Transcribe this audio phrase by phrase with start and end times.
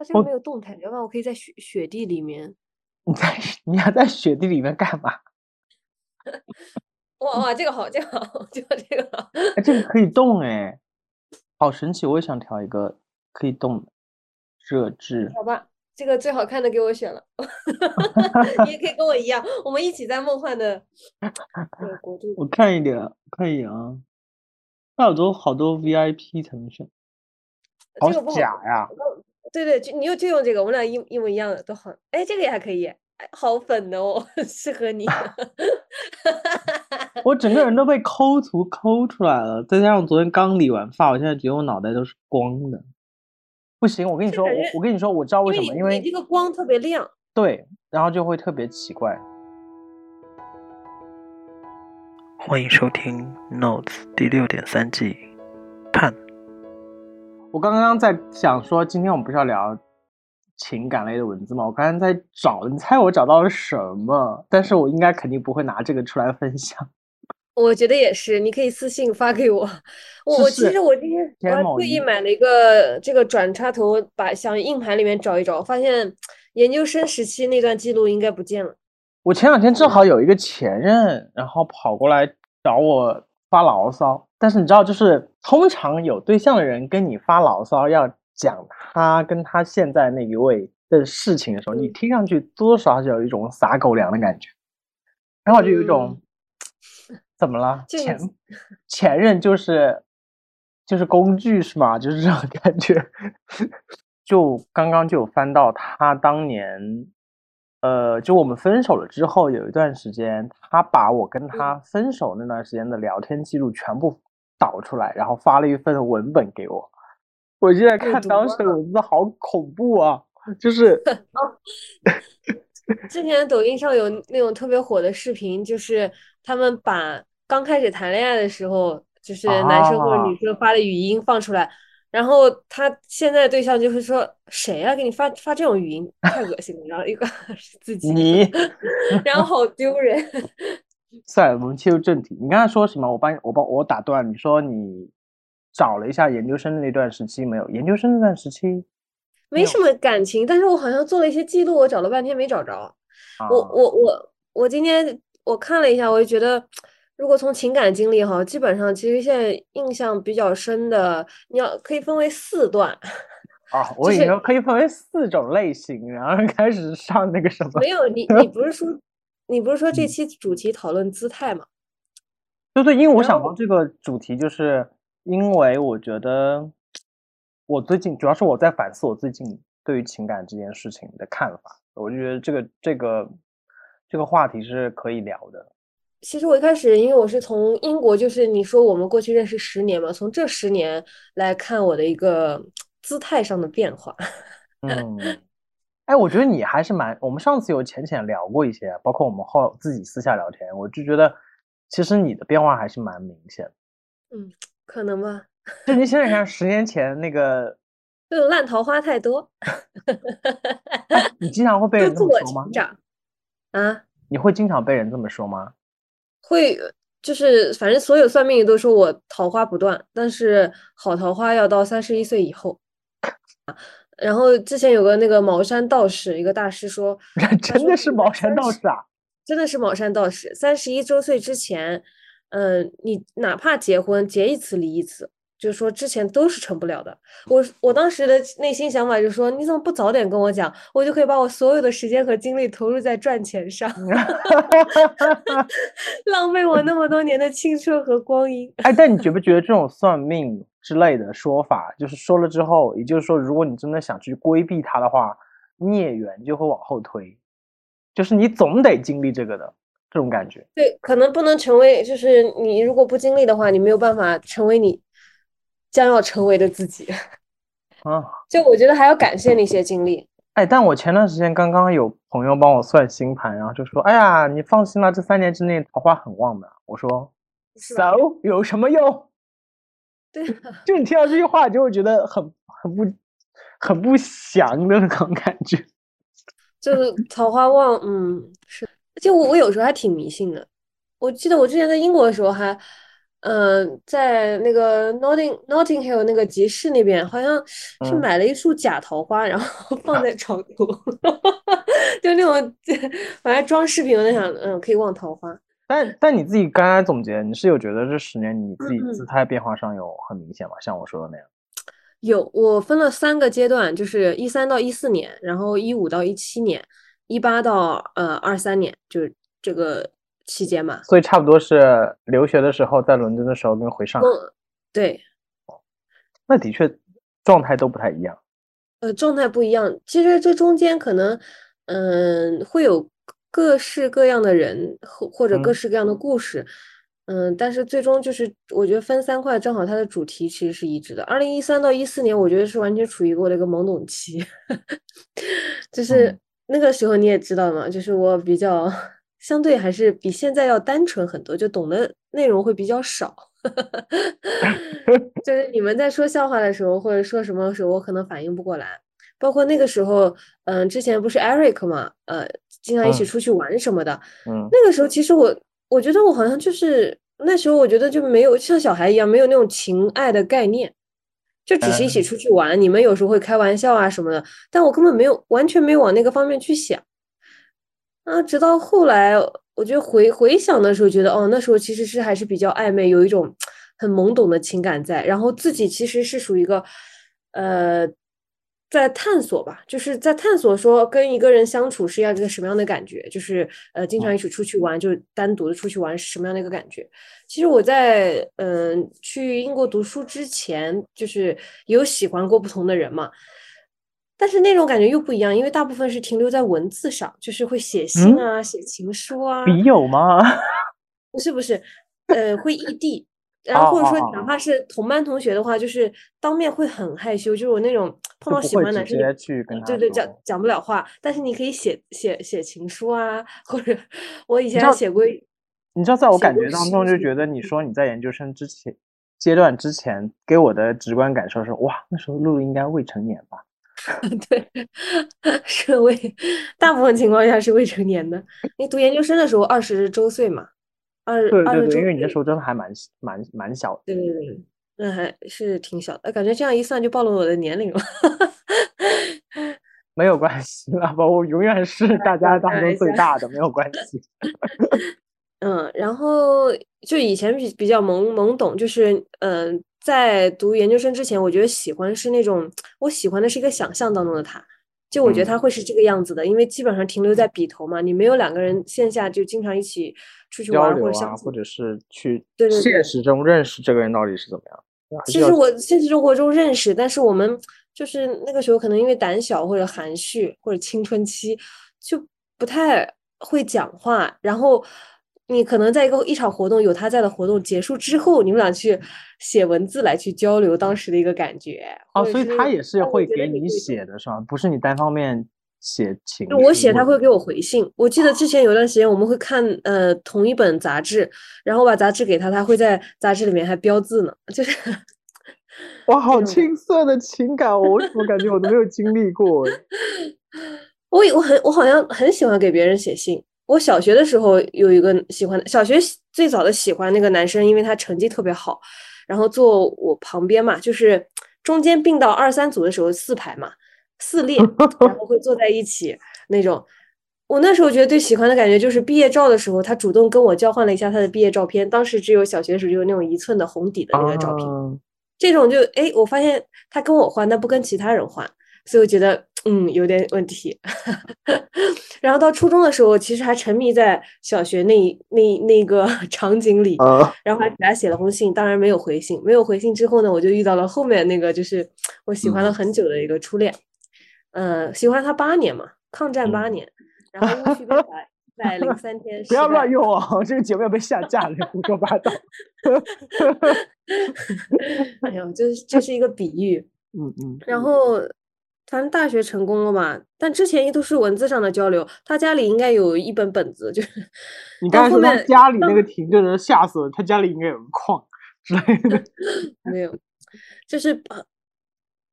[0.00, 2.54] 它这个没有动态，要不然我可以在雪雪地里面。
[3.04, 5.12] 你在你要在雪地里面干嘛？
[7.20, 9.30] 哇哇，这个好，这个好， 就这个好。
[9.56, 10.80] 哎，这个可以动哎，
[11.58, 12.06] 好神奇！
[12.06, 12.98] 我也想调一个
[13.32, 13.92] 可以动的
[14.58, 15.30] 设置。
[15.34, 17.22] 好吧，这个最好看的给我选了。
[18.64, 20.82] 你也可以跟我一样，我们一起在梦幻的
[22.00, 22.32] 国度。
[22.38, 22.96] 我看一点，
[23.30, 23.98] 看一眼啊。
[24.96, 26.88] 那好多好多 VIP 才能选，
[28.00, 28.88] 好假呀！
[29.52, 31.90] 对对，就你又就用这个，我们俩一一模一样的都好。
[32.12, 32.96] 哎，这个也还可以，哎，
[33.32, 35.06] 好粉的哦， 适合你。
[37.24, 42.82] 我整个人都被抠图抠出来了，再加上昨天刚理完发，我现在觉得我脑袋都是光的。
[43.80, 47.10] 不行，我跟你说，我我跟你说，我知道为什么，因为你这个光特别亮。
[47.34, 49.18] 对，然后就会特别奇怪。
[52.38, 53.26] 欢迎收听
[53.58, 55.16] 《Notes》第六点三季，
[55.92, 56.29] 盼。
[57.52, 59.76] 我刚刚在想说，今天我们不是要聊
[60.56, 61.66] 情感类的文字吗？
[61.66, 63.76] 我刚刚在找，你猜我找到了什
[64.06, 64.46] 么？
[64.48, 66.78] 但是我应该肯定不会拿这个出来分享。
[67.54, 69.68] 我觉得也是，你可以私信发给我。
[70.24, 76.14] 我其实我今天我还特意买了一个这个转插头，把想硬盘里面找一找，发现
[76.52, 78.76] 研究生时期那段记录应该不见了。
[79.24, 84.28] 我前两天正好有一个前任，然后跑过来找我发牢骚。
[84.40, 94.48] 但是你知道，就是通常有对象的人跟你发牢骚，要讲他跟他现在那一位的事情的时候，你听上去多多少少有一种撒狗粮的感觉，
[95.44, 96.18] 然后就有一种
[97.36, 97.84] 怎么了？
[97.86, 98.18] 前
[98.88, 100.02] 前任就是
[100.86, 101.98] 就是工具是吗？
[101.98, 102.94] 就是这种感觉。
[104.24, 106.80] 就刚刚就有翻到他当年，
[107.82, 114.18] 呃，就我们分手了之后，有一段时间，他把我跟他分手那段时间的聊天记录全部。
[114.60, 116.88] 导出来，然后发了一份文本给我。
[117.58, 120.22] 我现在看当时的文字好恐怖啊！
[120.58, 121.02] 就 是
[123.08, 126.10] 之前抖音上有那种特别火的视频，就是
[126.42, 131.70] 他们把刚开始谈恋爱的时候，就是男生或者女生发的语音放出来，
[132.10, 137.26] 然后他现在对象就会说：“谁啊，给你发发这种语音，太恶心了。”然后一个
[137.56, 138.50] 是自己，你，
[139.24, 140.24] 然后好丢人。
[141.26, 142.36] 算了，我们切入正题。
[142.40, 143.10] 你刚才说什么？
[143.10, 144.28] 我帮我帮我打断。
[144.28, 145.10] 你说你
[145.72, 147.68] 找了一下研究生的那段时期没有？
[147.70, 148.84] 研究生那段时期
[149.48, 152.94] 没什么感情，但是我好像做了一些记录，我找了半天没找着。
[153.50, 156.62] 我我我我今天我看了一下，我就觉得，
[157.16, 162.90] 如果从情感经历哈，基本上其实现在印象比较深的，你要可以分为四段。
[163.72, 167.80] 啊， 我以为可以分为四种类型，然后开始上那个什么？
[167.80, 168.88] 没有，你你不是说？
[169.50, 171.66] 你不是说这期主题讨论姿态吗？
[172.72, 174.88] 对对，因为我想到这个主题，就是
[175.24, 176.70] 因为我觉得
[177.66, 183.28] 我最近主要是我在反思我最近对于情感这件事情的看法，我就觉得这个这个
[184.08, 185.66] 这个话题是可以聊的。
[186.20, 192.64] 其实我一开始，因为我是从英国，就是你说我们过去认识十年嘛，从这十年来看我的一个
[193.02, 194.14] 姿态上的变化。
[194.86, 195.42] 嗯。
[196.10, 197.16] 哎，我觉得你还是蛮……
[197.20, 201.32] 我们上次有浅浅聊过一些，包括我们后自己私下聊天，我就觉得
[201.88, 203.72] 其实你的变化还是蛮明显的。
[204.36, 204.50] 嗯，
[204.86, 205.44] 可能吧。
[205.86, 207.78] 就你想想看， 十年前那个，
[208.28, 209.48] 这种烂桃花太多。
[211.38, 212.66] 你经常会 被人这么说吗？
[213.70, 214.02] 啊？
[214.28, 215.74] 你会经常被人这么说吗？
[216.42, 216.76] 会，
[217.22, 222.80] 就是反正所有算命的都说我桃花不断，但是好桃花要到三十一岁以后。
[224.20, 227.18] 然后之前有个那个茅山道士，一个大师说，
[227.62, 228.94] 真的是茅山道士啊，
[229.44, 230.54] 真的是茅山道士。
[230.54, 232.02] 三十一周岁之前，
[232.50, 235.30] 嗯，你哪怕结婚结一次离一次。
[235.58, 237.14] 就是说，之前都是成不了的。
[237.46, 243.92] 我我当时的内心想法就是说，你怎么不早点跟我讲，我就可以把我所有的时间和精力投入在赚钱上，
[246.32, 248.72] 浪费我那么多年的青春和光阴。
[248.76, 255.36] 哎，但你觉不觉得这种算命之类的说法，就是说了之后，也就是说，如果你真的想去规避它的话，
[255.76, 257.38] 孽缘就会往后推，
[258.14, 259.74] 就是你总得经历这个的
[260.10, 260.66] 这种感觉。
[260.74, 265.00] 对，可能不能成为，就是你如果不经历的话，你没有办法成为你。
[265.92, 267.12] 将要成为的自己，
[268.04, 270.24] 啊， 就我觉得还要感谢那些经历。
[270.54, 277.32] 哎，但我前段时间刚刚有朋友帮我算星盘，然后就说：“哎呀，你放心了，这三年之内桃花很旺的。”我说
[277.74, 279.24] ：“So 有什么用？”
[280.32, 280.44] 对，
[280.86, 283.04] 就你听到这句话，就会觉得很很不
[283.78, 285.76] 很不祥的那种感觉。
[286.80, 288.86] 就是桃花旺，嗯，是。
[288.86, 290.66] 而且我我有时候还挺迷信的。
[291.18, 292.78] 我记得我之前在英国的时候还。
[293.42, 297.58] 嗯，在那个 Notting Notting Hill 那个集市那边，好像
[298.04, 300.86] 是买了一束假桃花，然后 放在床头，
[302.22, 302.76] 就那种
[303.42, 304.14] 反正装饰品。
[304.14, 305.58] 我在想，嗯，可以旺桃花。
[305.90, 310.74] 但但你自己刚刚总结，你是有觉得这十年你自己姿态变化上有很明显吗？
[310.80, 311.46] 像我说的那样？
[312.20, 316.80] 有，我分了三个阶段，就是一三到一四年，然后一五到一七年，
[317.26, 320.08] 一八到呃二三年，就是这个。
[320.46, 324.28] 期间嘛，所以差不多是留学的时候，在伦敦的时候跟回上海，
[324.92, 325.20] 对，
[326.44, 326.92] 那的确
[327.44, 328.36] 状态都不太一样。
[328.98, 331.38] 呃，状态不一样，其实这中间可能，
[331.86, 333.08] 嗯，会有
[333.50, 336.64] 各式各样的人或或者各式各样的故事，
[337.26, 341.22] 嗯，但是最终就是我觉得分三块，正好它的主题其实是一致的。
[341.24, 344.44] 二零一三到一四年，我觉得是完全处于我的一个懵懂期，
[345.92, 348.90] 就是那个时候你也知道嘛，就是我比较。
[349.40, 353.34] 相对还是比现在要单纯很多，就懂得内容会比较少。
[355.42, 359.00] 就是你们在说笑话的时候，或者说什么时候，我可能反应不过来。
[359.38, 362.46] 包括那个时候，嗯，之前不是 Eric 嘛，呃，
[362.82, 364.20] 经常一起出去玩什么的。
[364.46, 365.54] 嗯，那个时候其实我，
[365.88, 370.92] 我觉得我好像就是那时候，我觉得就没有像小孩一样，没有那种情爱的概念，
[371.64, 372.80] 就只是一起出去玩。
[372.80, 377.00] 你们有时候会开玩笑啊什么的，但我根本没有，完全没有往那个方面去想。
[378.24, 379.34] 啊，直到后来，
[379.74, 383.56] 我觉得回回想的时候，觉得哦，那时候其实是还是比较暧昧，有一种
[383.96, 385.24] 很懵懂的情感在。
[385.24, 386.84] 然后自己其实是属于一个，
[387.52, 388.06] 呃，
[388.90, 397.08] 在探索吧，就是在探索说跟一个人相处是要一个什么样的感觉，就是呃，经常一起出去玩，就单独的出去玩是什么样的一个感觉。
[397.46, 401.56] 其实我在嗯去英国读书之前，就是
[401.86, 403.30] 有喜欢过不同的人嘛。
[404.36, 409.66] 但是那种感觉又不一样，因为大部分是停留在文字上，就是会写信啊、写情书啊。
[409.66, 410.38] 笔友吗？
[411.30, 411.80] 不是不是，
[412.26, 413.26] 呃，会异地，
[413.64, 419.18] 然后或者说哪怕是同班同学的话，就是当面会很害羞，就是我那种 碰到喜欢男生，
[419.86, 423.96] 对对讲讲不了话，但是你可以写写写情书啊，或者
[424.46, 425.24] 我以前写过。
[425.92, 428.94] 你知道，在我感觉当中，就觉得你说你在研究生之前
[429.38, 433.58] 阶段之前给我的直观感受是，哇，那时候露露应该未成年吧。
[434.48, 434.66] 对，
[435.66, 436.16] 是未，
[436.78, 438.42] 大部分情况下是未成年的。
[438.78, 440.66] 你读研究生的时候二十周岁嘛，
[441.24, 442.90] 二二十周，因为你那时候真的还蛮
[443.20, 444.02] 蛮蛮小的。
[444.06, 444.60] 对对对，
[444.96, 446.32] 那还是挺小的。
[446.32, 448.00] 感觉这样一算就暴露我的年龄了。
[450.14, 454.20] 没有关系啦，我永远是 大家当中最大的，没有关系。
[455.60, 456.72] 嗯，然后
[457.06, 459.82] 就以前比比较懵懵懂，就是嗯。
[460.02, 464.58] 在读研究生之前，我觉得喜欢是那种，我喜欢的是一个想象当中的他，
[465.10, 470.14] 就我觉得他会是这个样子的，因为基本上停留在笔头嘛，你没有两个人线下就经常一起
[470.50, 474.84] 出去玩或者相或者是去对现实中认识这个人到底是怎么样。
[475.26, 477.60] 其实我现实生活中认识，但是我们
[477.92, 481.58] 就是那个时候可能因为胆小或者含蓄或者青春期，
[482.00, 482.24] 就
[482.56, 484.84] 不太会讲话，然后。
[485.50, 488.98] 你可能在一个一场活动有他在的活动结束之后，你们俩去
[489.40, 491.84] 写文字来去交流当时的一个感觉。
[492.14, 494.40] 哦，所以他也是会给你写的是吧？
[494.46, 495.44] 不是你单方面
[495.80, 496.46] 写情。
[496.56, 497.90] 我写他会给我回信。
[497.96, 501.28] 我记得之前有段时间我们会看呃同一本杂志，
[501.64, 504.32] 然后把杂志给他，他会在杂志里面还标字呢。
[504.54, 504.70] 就是
[506.06, 509.66] 哇，好青涩的情感，我怎么感觉我都没有经历过？
[511.10, 513.42] 我我很我好像很喜欢给别人写信。
[513.70, 515.96] 我小学的时候有一个喜欢，小学
[516.32, 518.80] 最早的喜欢那个男生，因为他成绩特别好，
[519.28, 521.24] 然后坐我旁边嘛，就是
[521.62, 523.70] 中间并到二三组的时候四排嘛，
[524.18, 526.84] 四列，然后会坐在一起那种。
[527.46, 534.66] 我那时候觉得最喜欢的感觉就是毕业照的时候，他主动跟我交换了一下他的毕业照片，当时只有小学时候就有那种一寸的红底的那个照片，
[535.38, 536.60] 这种就哎，我发现
[536.90, 538.44] 他跟我换，但不跟其他人换，
[538.84, 539.46] 所以我觉得。
[539.66, 540.78] 嗯，有点问题。
[542.22, 546.96] 然后到初中的时候，其实还沉迷在小学那那那个 场景里，
[547.44, 549.40] 然后还给他写了封信，当然没有回信。
[549.44, 551.90] 没有回信之后呢，我就遇到了后面那个，就是
[552.24, 553.74] 我喜欢了很久的一个初恋。
[554.52, 556.88] 嗯，喜欢他八年嘛，抗战八年，
[557.32, 558.06] 然后戊戌变法
[558.56, 559.44] 在零三天。
[559.48, 562.32] 不要乱用哦，这个节目要被下架了，胡说八道。
[565.22, 566.88] 哎呦，这这是一个比喻。
[567.18, 567.58] 嗯嗯。
[567.66, 568.20] 然后。
[568.90, 572.06] 反正大学成功了嘛，但之前都是文字上的交流。
[572.24, 574.08] 他家里应该有一本本子，就是
[574.82, 577.10] 你刚才说他家里那个停顿的，吓死了。
[577.12, 578.26] 他家里应该有个矿
[578.64, 579.22] 之类的，
[579.90, 580.18] 没有，
[580.88, 581.22] 就是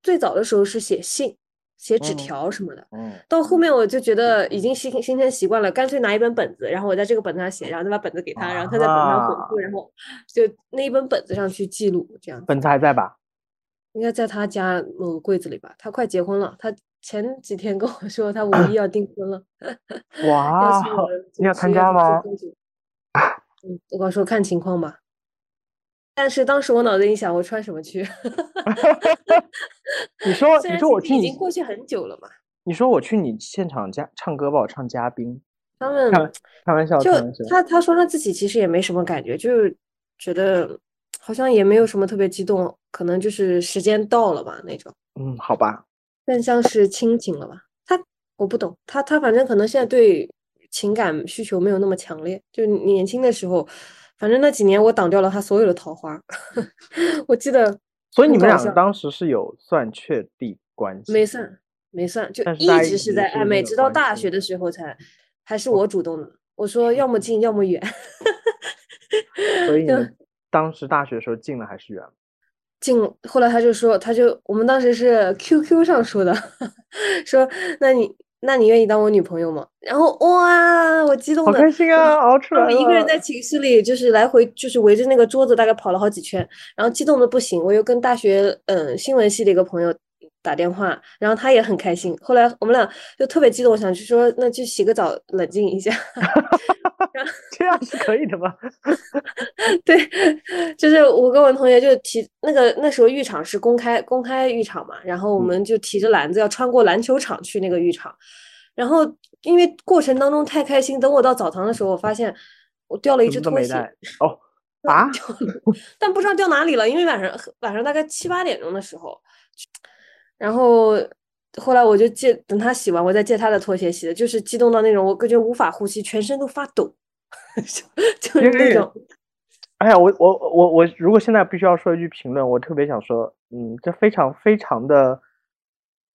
[0.01, 1.37] 最早的时候是写信，
[1.77, 2.87] 写纸条什么的。
[2.91, 9.91] 嗯，到后面我就觉得已经形形成习惯了，干脆拿一本本子，然后我在这个本子上写，然后再把本子给他，然后他在本子上回复，然后
[10.27, 12.43] 就那一本本子上去记录，这样。
[12.47, 13.15] 本子还在吧？
[13.97, 15.73] 应该在他家某个柜子里吧。
[15.79, 19.43] 他快结婚了，他前几天跟我说他五一要订婚了。
[20.29, 20.83] 哇，
[21.37, 22.21] 你要参加吗？
[23.63, 24.99] 嗯，我刚说看情况吧。
[26.13, 28.07] 但是当时我脑子一想，我穿什么去？
[30.25, 32.29] 你说， 你说我去，已经过去很久了嘛？
[32.65, 35.41] 你说我去你现场加唱歌吧，我唱嘉宾。
[35.79, 36.11] 他们
[36.65, 37.11] 开玩笑，就
[37.49, 39.75] 他他说他自己其实也没什么感觉，就是
[40.19, 40.79] 觉得
[41.27, 44.89] 好像也没有什么特别激动，可能就是时间到了吧那种。
[45.19, 45.83] 嗯，好吧。
[46.25, 47.63] 更像是亲情了吧？
[47.85, 48.01] 他
[48.37, 50.29] 我不懂，他他反正可能现在对
[50.71, 53.67] 情感需求没有那么强烈，就年轻的时候。
[54.17, 56.17] 反正那几年我挡掉了他所有的桃花，
[57.27, 57.77] 我记得。
[58.11, 61.11] 所以你们俩当时是有算确定关系？
[61.11, 61.59] 没算，
[61.91, 64.97] 没算，就一直是在暧昧，直到大学的时候才，
[65.43, 66.31] 还是我主动的。
[66.55, 67.83] 我说要么近，要么远。
[69.67, 69.85] 所以
[70.61, 72.11] 当时大学的时候近了还是远了？
[72.79, 72.99] 近。
[73.27, 76.33] 后来他就说，他就我们当时是 QQ 上说的，
[77.25, 77.47] 说
[77.79, 78.15] 那你。
[78.39, 79.65] 那你愿意当我女朋友吗？
[79.79, 82.71] 然后哇，我激动的好开心啊，熬出来了。
[82.71, 87.59] 一个人在寝室里，就是来回就是围着那个桌子，大概跑了好几圈，然后激动的不行。
[87.63, 89.91] 我又跟大学嗯新闻系的一个朋友
[90.47, 92.17] 打电话，然后他也很开心。
[92.21, 92.89] 后来我们俩
[93.19, 95.91] 就特别激动，想去说那去洗个澡冷静一下。
[97.51, 98.55] 这样是可以的吗？
[99.83, 99.97] 对，
[100.77, 108.15] 就是我跟我同学就提那个那时候浴场是公开公开浴场嘛，然后我们就提着篮子要穿过篮球场去那个浴场，
[108.73, 109.05] 然后
[109.41, 112.33] 因为过程当中太开心，等我到澡堂的时候，我发现
[112.87, 113.73] 我掉了一只拖鞋
[114.21, 114.39] 哦
[114.87, 115.09] 啊，
[115.99, 119.19] 但不知道掉哪里了，因为晚上晚上大概七八点钟的时候，
[120.37, 120.93] 然后
[121.57, 126.93] 后来我就借等他洗完，我再借他的拖鞋洗的，就是激动到那种我感觉无法呼吸，全身都发抖。
[128.21, 128.89] 就是那种，
[129.79, 135.19] 哎呀，我我我我，如果现在必须要说一句评论，我特别想说，嗯，这非常非常的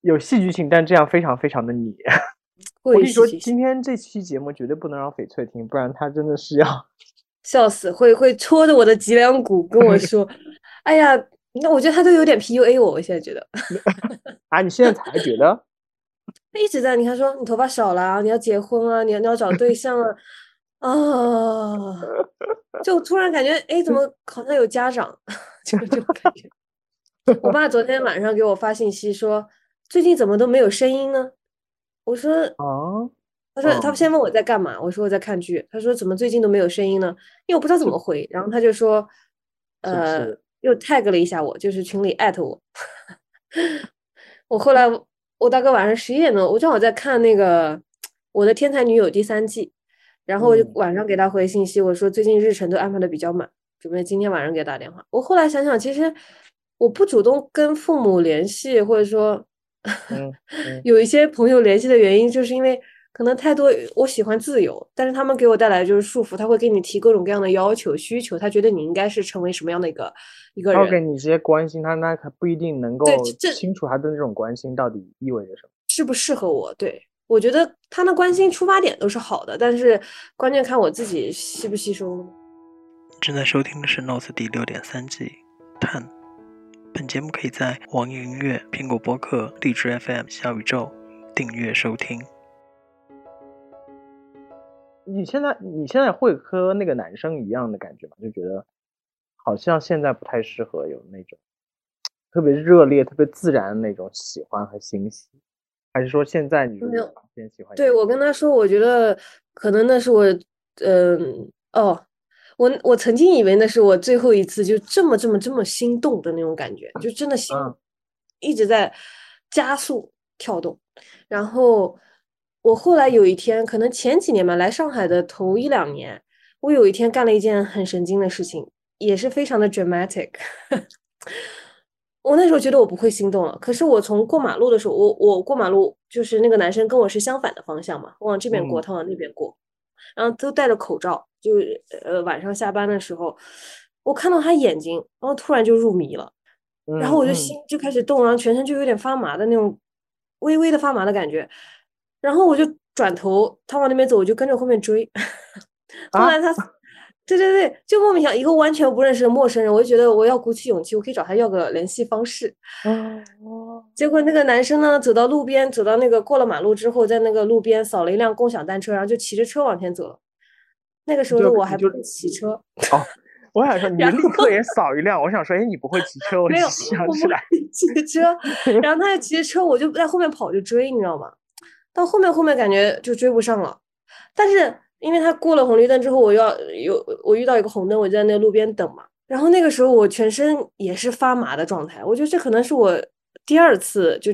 [0.00, 1.94] 有戏剧性，但这样非常非常的你。
[2.82, 6.66] 我跟你说，今天这期节目绝对不能让翡翠听，不然他真的是要
[7.42, 10.26] 笑死，会会戳着我的脊梁骨跟我说，
[10.84, 11.16] 哎呀，
[11.60, 13.46] 那我觉得他都有点 PUA 我，我现在觉得。
[14.48, 15.64] 啊，你现在才觉得？
[16.52, 20.16] 他一直在，你看说你头发少了，你要结婚啊，你要你要找对象啊。
[20.78, 22.00] 啊，
[22.82, 25.16] 就突然感觉，哎，怎么好像有家长？
[25.64, 26.48] 就这种感觉。
[27.42, 29.48] 我爸昨天晚上给我发信息说，
[29.88, 31.30] 最近怎么都没有声音呢？
[32.04, 33.08] 我说，啊，
[33.54, 35.64] 他说他先问我在干嘛，我说我在看剧。
[35.70, 37.14] 他说怎么最近都没有声音呢？
[37.46, 38.26] 因为我不知道怎么回。
[38.32, 39.08] 然后他就说，
[39.82, 42.60] 呃，又 tag 了一下我，就是群里艾特我。
[44.48, 44.90] 我后来
[45.38, 47.76] 我大概晚上十一点多，我正好在看那个
[48.32, 49.70] 《我的天才女友》第三季。
[50.24, 53.50] 然后我就晚上给他回信息，我说最近日程都安排的比较满，
[53.80, 55.04] 准备今天晚上给他打电话。
[55.10, 56.14] 我后来想想，其实
[56.78, 59.44] 我不主动跟父母联系，或者说
[60.84, 62.80] 有一些朋友联系的原因，就是因为
[63.12, 70.12] 可能太多我喜欢自由，但是他们给我带来就是束缚，他会给你提各种各样的要求需求，他觉得你应该是成为什么样的一个
[70.54, 73.06] 一个人，他给你一些关心，他那他不一定能够
[73.54, 76.74] 清楚他的这种关心到底意味着什么，适不适合我？
[76.74, 77.06] 对。
[77.28, 79.98] 我觉得他的关心出发点都是好的，但是
[80.36, 82.26] 关键看我自己吸不吸收。
[83.22, 85.32] 正在收听的是《Notes》第六点三季，
[85.80, 86.06] 探。
[86.92, 90.92] 本节目可以在网易音乐、苹果播客、荔枝 FM、小宇宙
[91.34, 92.20] 订阅收听。
[95.04, 98.16] 你现在你现在会和那个男生一样的感觉吗？
[98.20, 98.64] 就觉得
[99.36, 101.38] 好像现在不太适合有那种
[102.30, 105.28] 特别热烈、特别自然的那种喜欢和欣喜。
[105.94, 107.76] 还是说现在你没有偏喜欢？
[107.76, 109.18] 对我跟他说，我觉得
[109.52, 110.24] 可能那是我，
[110.76, 112.06] 嗯，哦，
[112.56, 117.54] 我我曾经以为那是我最后一次就这么这么这么心动的那种感觉，就真的心
[118.40, 118.90] 一直在
[119.50, 120.78] 加速跳动。
[121.28, 121.98] 然后
[122.62, 126.22] 我后来有一天，可能前几年吧，来上海的头一两年，
[126.60, 128.66] 我有一天干了一件很神经的事情，
[128.98, 130.30] 也是非常的 dramatic。
[132.22, 139.56] 我那时候觉得我不会心动了，可是我从过马路的时候，我我过马路就是那个男生跟我是相反的方向嘛，我往这边过，他往那边过，
[140.14, 141.50] 然后都戴着口罩，就
[142.04, 143.36] 呃晚上下班的时候，
[144.04, 146.32] 我看到他眼睛，然后突然就入迷了，
[147.00, 149.76] 然后我就心就开始动，然后全身就有点发麻的那种
[150.38, 151.50] 微微的发麻的感觉，
[152.22, 152.64] 然后我就
[152.94, 155.06] 转头，他往那边走，我就跟着后面追，
[156.12, 156.54] 后来他
[157.26, 162.54] 对对对，就莫名其妙一个完全不认识的陌生人，我就觉得我要鼓起勇气，我可以找他要个联系方式。
[162.84, 170.18] 哦，结果那个男生呢，走到路边，走到那个过了马路之后，在那个路边扫了一辆共享单车，然后就骑着车往前走了。
[171.04, 173.00] 那个时候的我还不会骑车，哦，
[173.54, 178.20] 我想说你立刻也扫一辆，我想说，哎，你不会骑车，我没有，想我不起来，会骑车，
[178.80, 181.32] 然后他就骑着车，我就在后面跑就追，你知道吗？
[181.94, 183.78] 到后面后面感觉就追不上了，
[184.34, 189.04] 但是因为他过了红绿灯之后，我要有我遇到一个红灯，我就在那个路边等嘛。
[189.26, 192.94] 然后那个时候我全身也是发麻的状态，我觉得这可能是我
[193.46, 194.32] 第二次就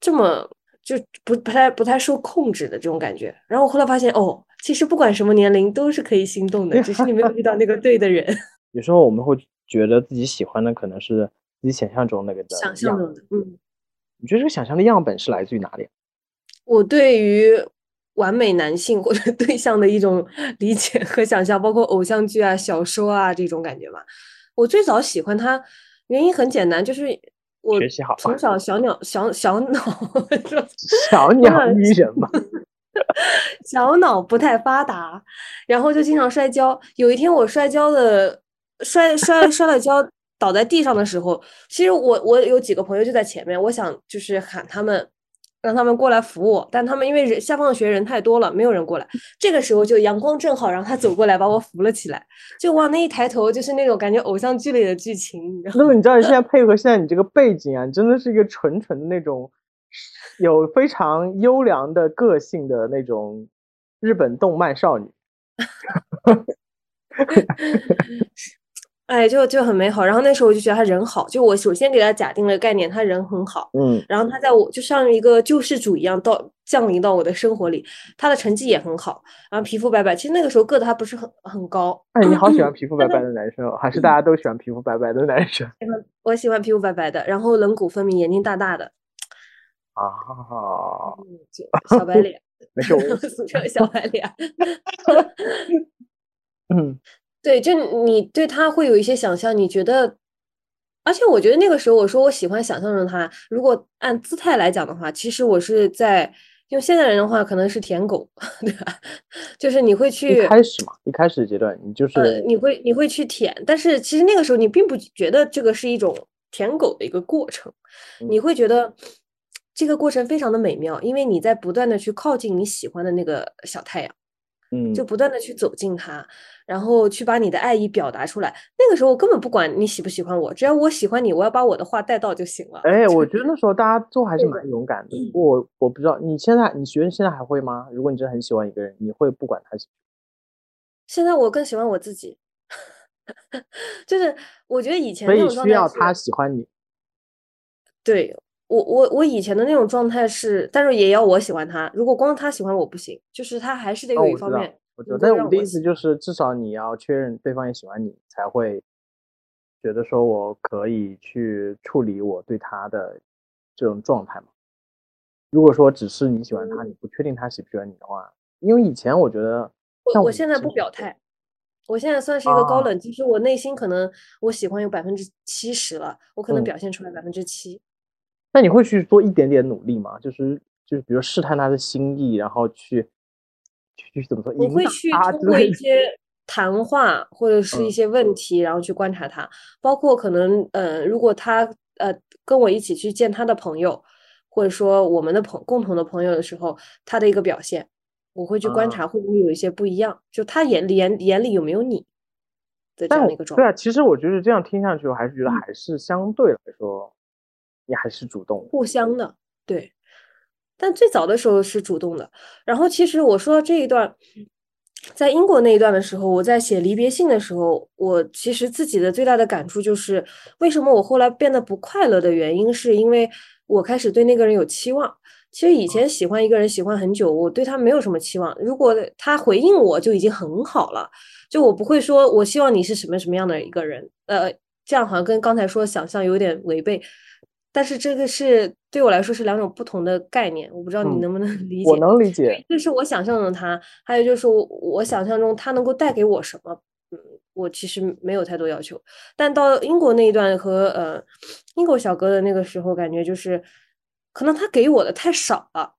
[0.00, 0.48] 这么
[0.82, 3.34] 就不不太不太受控制的这种感觉。
[3.46, 8.26] 然后我后来发现，哦，其实不管什么年龄都是可以心动的，只是你没有遇到那个对的人。
[8.72, 11.28] 有时候我们会觉得自己喜欢的可能是
[11.60, 13.58] 自己想象中那个的想象中的，嗯。
[14.22, 15.90] 你觉得这个想象的样本是来自于哪里啊？
[16.70, 17.52] 我对于
[18.14, 20.24] 完美男性或者 对象的一种
[20.60, 24.04] 理解和想象，包括偶像剧啊、小说啊这种感觉吧。
[24.54, 25.60] 我最早喜欢他，
[26.06, 27.06] 原因很简单，就是
[27.62, 29.80] 我学习好从小小鸟小小脑
[31.10, 32.28] 小鸟依人嘛。
[33.66, 35.20] 小脑不太发达，
[35.66, 36.80] 然后就经常摔跤。
[36.96, 38.40] 有一天我摔跤的
[38.80, 40.06] 摔摔摔了跤，
[40.38, 45.08] 倒在地上的时候，其实我我有几个朋友就在前面，我想就是喊他们，
[45.62, 49.06] 让他们过来扶我，但他们因为人下放学人太多了，没有人过来。
[49.38, 52.24] 这个时候就阳光正好，然后他走过来把我扶了起来，
[52.58, 55.74] 就往那一抬头，就是那种感觉偶像剧里的剧情，你知道吗？
[55.78, 59.50] 那么你知道你 现在配合现在你这个背景啊，你真的是一个纯纯的那种
[60.38, 63.46] 有非常优良的个性的那种
[64.00, 65.10] 日本动漫少女。
[69.10, 70.04] 哎，就就很美好。
[70.06, 73.68] 然后那时候我就觉得他人好，就我首先给他假定了概念，他人很好。
[73.72, 77.84] 嗯，然后他在我就像一个救世主一样到降临到我的生活里，
[78.16, 80.14] 他的成绩也很好，然后皮肤白白。
[80.14, 85.68] 其实那个时候个子还不是很很高，哎，你好喜欢皮肤 白白的男生哦，还是大家都喜欢皮肤白白的男生
[86.22, 88.92] 我喜欢皮肤白白的，然后棱骨分明，眼睛大大的，
[89.94, 90.06] 啊？
[91.88, 92.40] 小白脸，
[92.74, 94.32] 没事，我俗称小白脸。
[96.72, 96.96] 嗯，
[97.42, 100.16] 对，就你对他会有一些想象，你觉得，
[101.04, 106.32] 而且我觉得那个时候我说我喜欢想象中他，如果按姿态来讲的话，其实我是在
[106.68, 108.28] 用现代人的话，可能是舔狗，
[108.60, 108.98] 对吧？
[109.58, 116.14] 就是你会一去开始嘛，一开始阶段你就呃，是你会你会去舔，但是其实那个时候你并不觉得这个是一种
[116.50, 117.72] 舔狗的一个过程，
[118.28, 118.94] 你会觉得
[119.74, 124.14] 这个过程非常的美妙，因为你在不断的去靠近你喜欢的那个小太阳。
[124.70, 126.26] 嗯，就不断的去走近他，
[126.64, 128.54] 然后去把你的爱意表达出来。
[128.78, 132.80] 那个时候我根本不管你喜不喜欢我，只要我喜欢你，我要把我的话带到就行了。
[132.84, 135.16] 哎，我觉得那时候大家都还是蛮勇敢的。
[135.32, 137.88] 不过我我不知道你现在，你觉得现在还会吗？
[137.92, 139.86] 如果你真的很喜欢一个人，你会不管他喜
[141.06, 142.38] 现在我更喜欢我自己，
[144.06, 144.32] 就是
[144.68, 146.68] 我觉得以前那所以种状态需要他喜欢你。
[148.04, 148.36] 对
[148.70, 151.90] 我我我以前的那种状态是，但是也要我喜欢他。
[151.92, 155.18] 如果光他喜欢我不行，就是他还是得有一方面，我知道。
[155.20, 158.80] 但是我的意思就是，至少你要确认对方也喜欢你，才会
[159.82, 163.20] 觉得说我可以去处理我对他的
[163.74, 164.46] 这种状态嘛。
[165.50, 169.68] 如果说只是你喜欢他，你不确定他喜不喜欢你的话，因为以前我觉得
[170.12, 171.18] 像我我现在不表态，
[171.88, 174.08] 我现在算是一个高啊冷，就是我内心可能
[174.42, 177.80] 我喜欢有百分之七十了，我可能嗯表现出来百分之七。
[178.52, 180.18] 那你会去做一点点努力吗？
[180.18, 183.08] 就是就是，比如试探他的心意，然后去
[183.96, 185.60] 去去怎么说，我会去通过。
[185.60, 186.02] 一些
[186.46, 189.48] 谈话或者是一嗯些问题，然后去观察他，
[189.80, 191.62] 包括可能呃，如果他
[191.98, 192.12] 呃
[192.44, 194.02] 跟我一起去见他的朋友，
[194.48, 197.86] 或者说我们的朋共同的朋友的时候，他的一个表现，
[198.32, 202.04] 我会去观啊察会不会有一些不一样，就他眼里眼眼里有没有你
[202.96, 207.14] 的这样的一个状态，对啊，其实我觉得这样听上去，我还是觉得嗯还是相对来说，
[207.90, 208.64] 你还是主动。
[208.70, 209.34] 互相的，
[209.66, 209.92] 对。
[210.78, 212.30] 但最早的时候是主动的，
[212.64, 214.14] 然后其实我说到这一段，
[215.14, 220.24] 在英国那一段的时候，我在写离别信的时候，我其实自己的最大的感触就是，
[220.60, 223.28] 为什么我后来变得不快乐的原因，是因为
[223.66, 225.14] 我开始对那个人有期望。
[225.52, 231.10] 其实以前喜欢一个人喜欢很久，我对他没有什么期望，如果他回应我就已经很好了，
[231.50, 234.50] 就我不会说我希望你是什么什么样的一个人，呃，
[234.86, 237.02] 这样好像跟刚才说想象有点违背。
[237.72, 241.90] 但是这个是对我来说是两种不同的概念，我不知道你嗯能不能理解。
[241.90, 246.72] 我能理解，这是我想象中的他，还有就是我我想象中他能够带给我什么，
[247.12, 247.18] 嗯，
[247.54, 249.00] 我其实没有太多要求。
[249.36, 251.22] 但到英国那一段和呃
[251.76, 253.62] 英国小哥的那个时候，感觉就是
[254.32, 255.92] 可能他给我的太少了，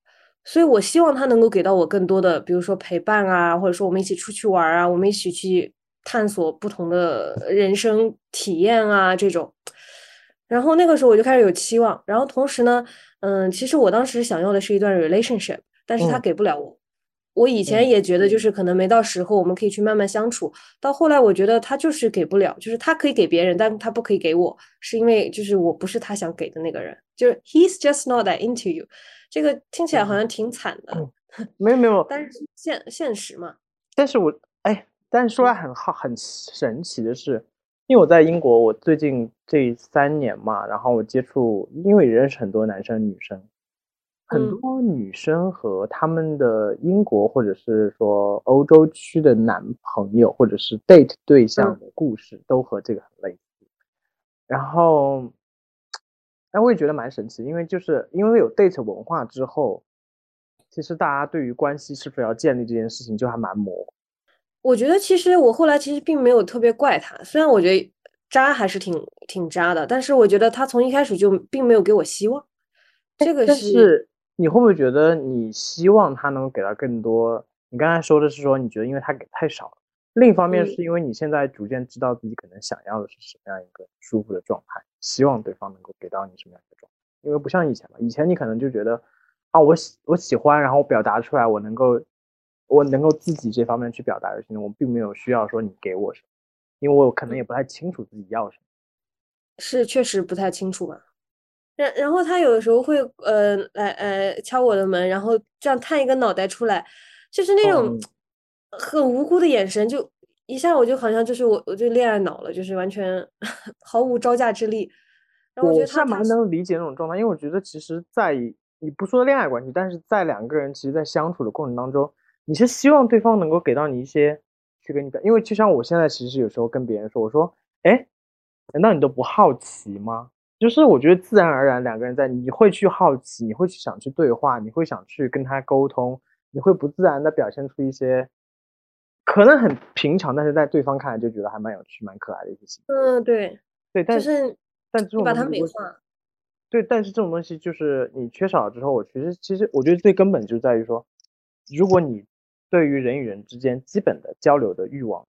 [0.44, 9.54] 所以我希望他能够给到我更多的，比如说陪伴啊，或者说我们一起出去玩儿啊，我们一起去探索不同的人生体验啊这种。
[10.52, 12.86] 然后那个时候我就开始有期望，然后同时呢，
[13.22, 16.78] 嗯，其实我当时想要的是一段 relationship，但是他给不了我。
[17.34, 20.52] 我以前也觉得就是可能没到时候，我们可以去慢慢相处。
[20.82, 28.86] 到后来我觉得他就是给不了，就是他可以给别人，但他不可以给我，是因为就是我不是他想给的那个人，就是 he's just not that into you。
[29.30, 31.10] 这个听起来好像挺惨的，
[31.56, 33.56] 没有没有，但是现现实嘛。
[33.96, 37.46] 但是我哎，但是说来很好很神奇的是。
[37.92, 43.44] 因为我在英国，我最近这三年嘛，然后我接触，因为认识很多男生女生，
[44.26, 53.68] 很多女生和他们的英国或者是说欧洲区的男朋友或者是 date 对象的故事，都和这个很类似。
[54.48, 55.26] 然后，
[56.52, 59.84] 哎，我也觉得蛮神奇，因为就是因为有 date 文化之后，
[60.70, 63.94] 其实大家对于关系是否要建立这件事情就还蛮模糊。
[64.62, 67.92] 我觉得其实我后来其实并没有特别怪他，虽然我觉得
[68.30, 68.94] 渣还是挺
[69.28, 72.46] 挺渣的，但是我觉得他从一开始就并没有给我希望。
[73.18, 77.44] 这个是你会不会觉得你希望他能给到更多？
[77.70, 79.78] 你刚才说的是说你觉得因为他给太少了，
[80.14, 86.96] 另一方面是因为你现在逐渐知道自己可能想要的是什么样一个舒服的状态，希望对方能够给到你什么样的状态。
[87.24, 89.02] 因为不像以前了，以前你可能就觉得
[89.50, 92.00] 啊，我喜我喜欢，然后表达出来，我能够。
[92.72, 96.28] 我能够自己这方面去表达的事情，我并没有需要说你给我什么，
[96.80, 98.64] 因为我可能也不太清楚自己要什么。
[99.60, 100.98] 是确实不太清楚吧。
[101.76, 106.86] 然然后他有的时候会呃来呃敲我的门，然后这样探一个脑袋出来，
[107.30, 108.00] 就是那种
[108.72, 110.10] 很无辜的眼神，就
[110.46, 113.28] 一下我就好像就是我我就恋爱脑了，就是完全
[113.86, 114.90] 毫无招架之力。
[115.54, 118.34] 然后我觉得他蛮能理解那种状态，因为我觉得其实，在
[118.80, 122.10] 你不说恋爱关系，但是在两个人其实，在相处的过程当中。
[122.46, 124.42] 你是希望对方能够给到你一些
[124.82, 128.08] 去跟你表，因为就像我现在其实有时候跟别人说，我说，哎，
[128.74, 130.32] 难道你都不好奇吗？
[130.60, 138.30] 就是我觉得自然而然两个人在，你会去好奇，你会去想去对话，你会想去跟他沟通，你会不自然的表现出一些
[139.24, 142.96] 可能很平常，但是在对方看来就觉得还蛮有趣、蛮可爱的一些行为。
[142.96, 143.60] 嗯，对，
[143.92, 144.56] 对，但是
[144.92, 145.98] 但这种把它美化，
[146.70, 151.06] 对，但是这种东西就是你缺少了之后，我其实其实我觉得最根本就在于说，
[151.76, 152.24] 如果你
[152.72, 155.28] 对于人与人之间基本的交流的欲望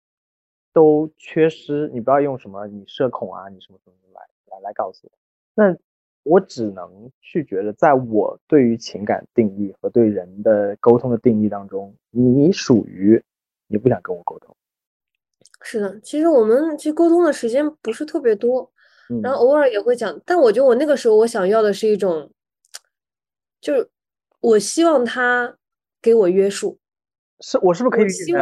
[0.73, 4.21] 都缺失，你不要用什么你社恐啊，你什么什么来
[4.51, 5.11] 来来告诉我。
[5.55, 5.75] 那
[6.23, 13.23] 我只能去觉得，在我对于情感定义和对人的沟通的定义当中，你属于
[13.67, 14.55] 你不想跟我沟通。
[15.61, 18.69] 是的，其实我们其实沟通的时间不是特别多，
[19.23, 22.29] 然后偶尔也会讲，但我觉得我那个时候我想要的是一种，
[23.61, 23.89] 就是
[24.41, 25.57] 我希望他
[26.01, 26.77] 给我约束。
[27.41, 28.33] 是我是不是可以理解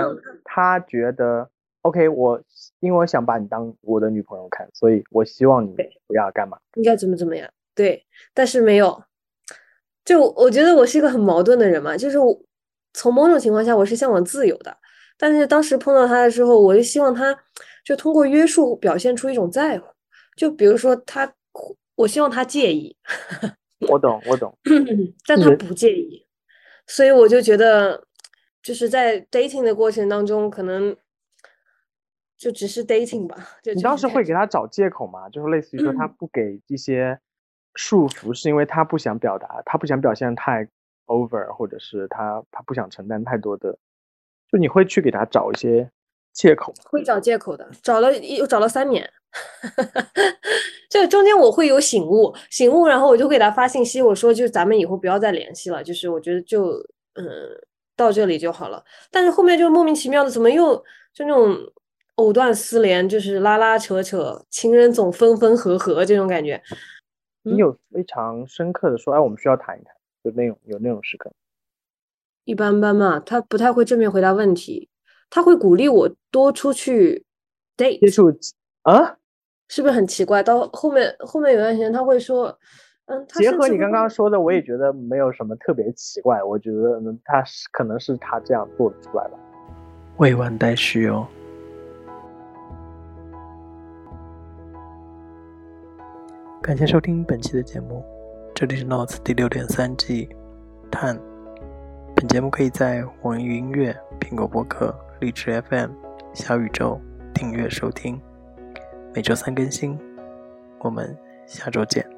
[0.43, 1.49] 他觉得
[1.81, 2.09] OK？
[2.09, 2.41] 我
[2.79, 5.75] 因为我想把你当我的女朋友看，所以我希望你
[6.07, 6.57] 不要干嘛？
[6.75, 7.47] 应该怎么怎么样？
[7.75, 9.03] 对，但是没有。
[10.03, 12.17] 就我觉得我是一个很矛盾的人嘛，就是
[12.93, 14.75] 从某种情况下我是向往自由的，
[15.17, 17.37] 但是当时碰到他的时候，我就希望他
[17.85, 19.85] 就通过约束表现出一种在乎。
[20.35, 21.31] 就比如说他，
[21.95, 22.95] 我希望他介意。
[23.87, 24.57] 我懂，我懂，
[25.27, 26.25] 但他不介意，
[26.87, 28.06] 所以我就觉得。
[28.61, 30.95] 就是在 dating 的过程当中，可能
[32.37, 33.57] 就只是 dating 吧。
[33.73, 35.29] 你当时会给他找借口吗？
[35.29, 37.17] 就是类似于说他不给一些
[37.75, 40.67] 束缚，是因为他不想表达，他不想表现太
[41.05, 43.77] over，或者是他他不想承担太多的。
[44.51, 45.89] 就你会去给他找一些
[46.33, 46.73] 借口？
[46.83, 49.09] 会找借口的，找了又找了三年。
[50.89, 55.83] 就中间我会有醒悟，醒悟，然后我就给他发信息，我说就咱们以后不要再联系了。
[55.83, 56.71] 就是我觉得就
[57.13, 57.23] 嗯。
[57.97, 58.81] 到这里就好了，
[59.11, 60.75] 但是后面就莫名其妙的，怎么又
[61.13, 61.57] 就那种
[62.15, 66.61] 藕断丝连，就是拉拉扯扯，情人总分分合合这种感觉。
[67.41, 71.31] 你有非常深刻的说，哎，我们需要谈一谈，就那种有那种时刻。
[72.45, 74.87] 一般般嘛，他不太会正面回答问题，
[75.29, 77.25] 他会鼓励我多出去
[77.75, 78.31] date 接触
[78.83, 79.17] 啊，
[79.67, 80.43] 是不是很奇怪？
[80.43, 82.57] 到后面后面有段时间他会说。
[83.07, 86.43] 嗯，结合你刚刚说的，我也觉得没有什么特别奇怪。
[86.43, 89.39] 我觉得他是可能是他这样做出来吧。
[90.17, 91.25] 未完待续哦。
[96.61, 98.03] 感谢收听本期的节目，
[98.53, 100.27] 这里是 Notes 第六点三季
[100.91, 101.17] 探。
[102.13, 105.91] 本节目可以在网易云音乐、苹果播客、荔枝 FM、
[106.33, 106.99] 小宇宙
[107.33, 108.19] 订阅收听，
[109.13, 109.97] 每周三更新。
[110.79, 111.15] 我们
[111.45, 112.16] 下周见。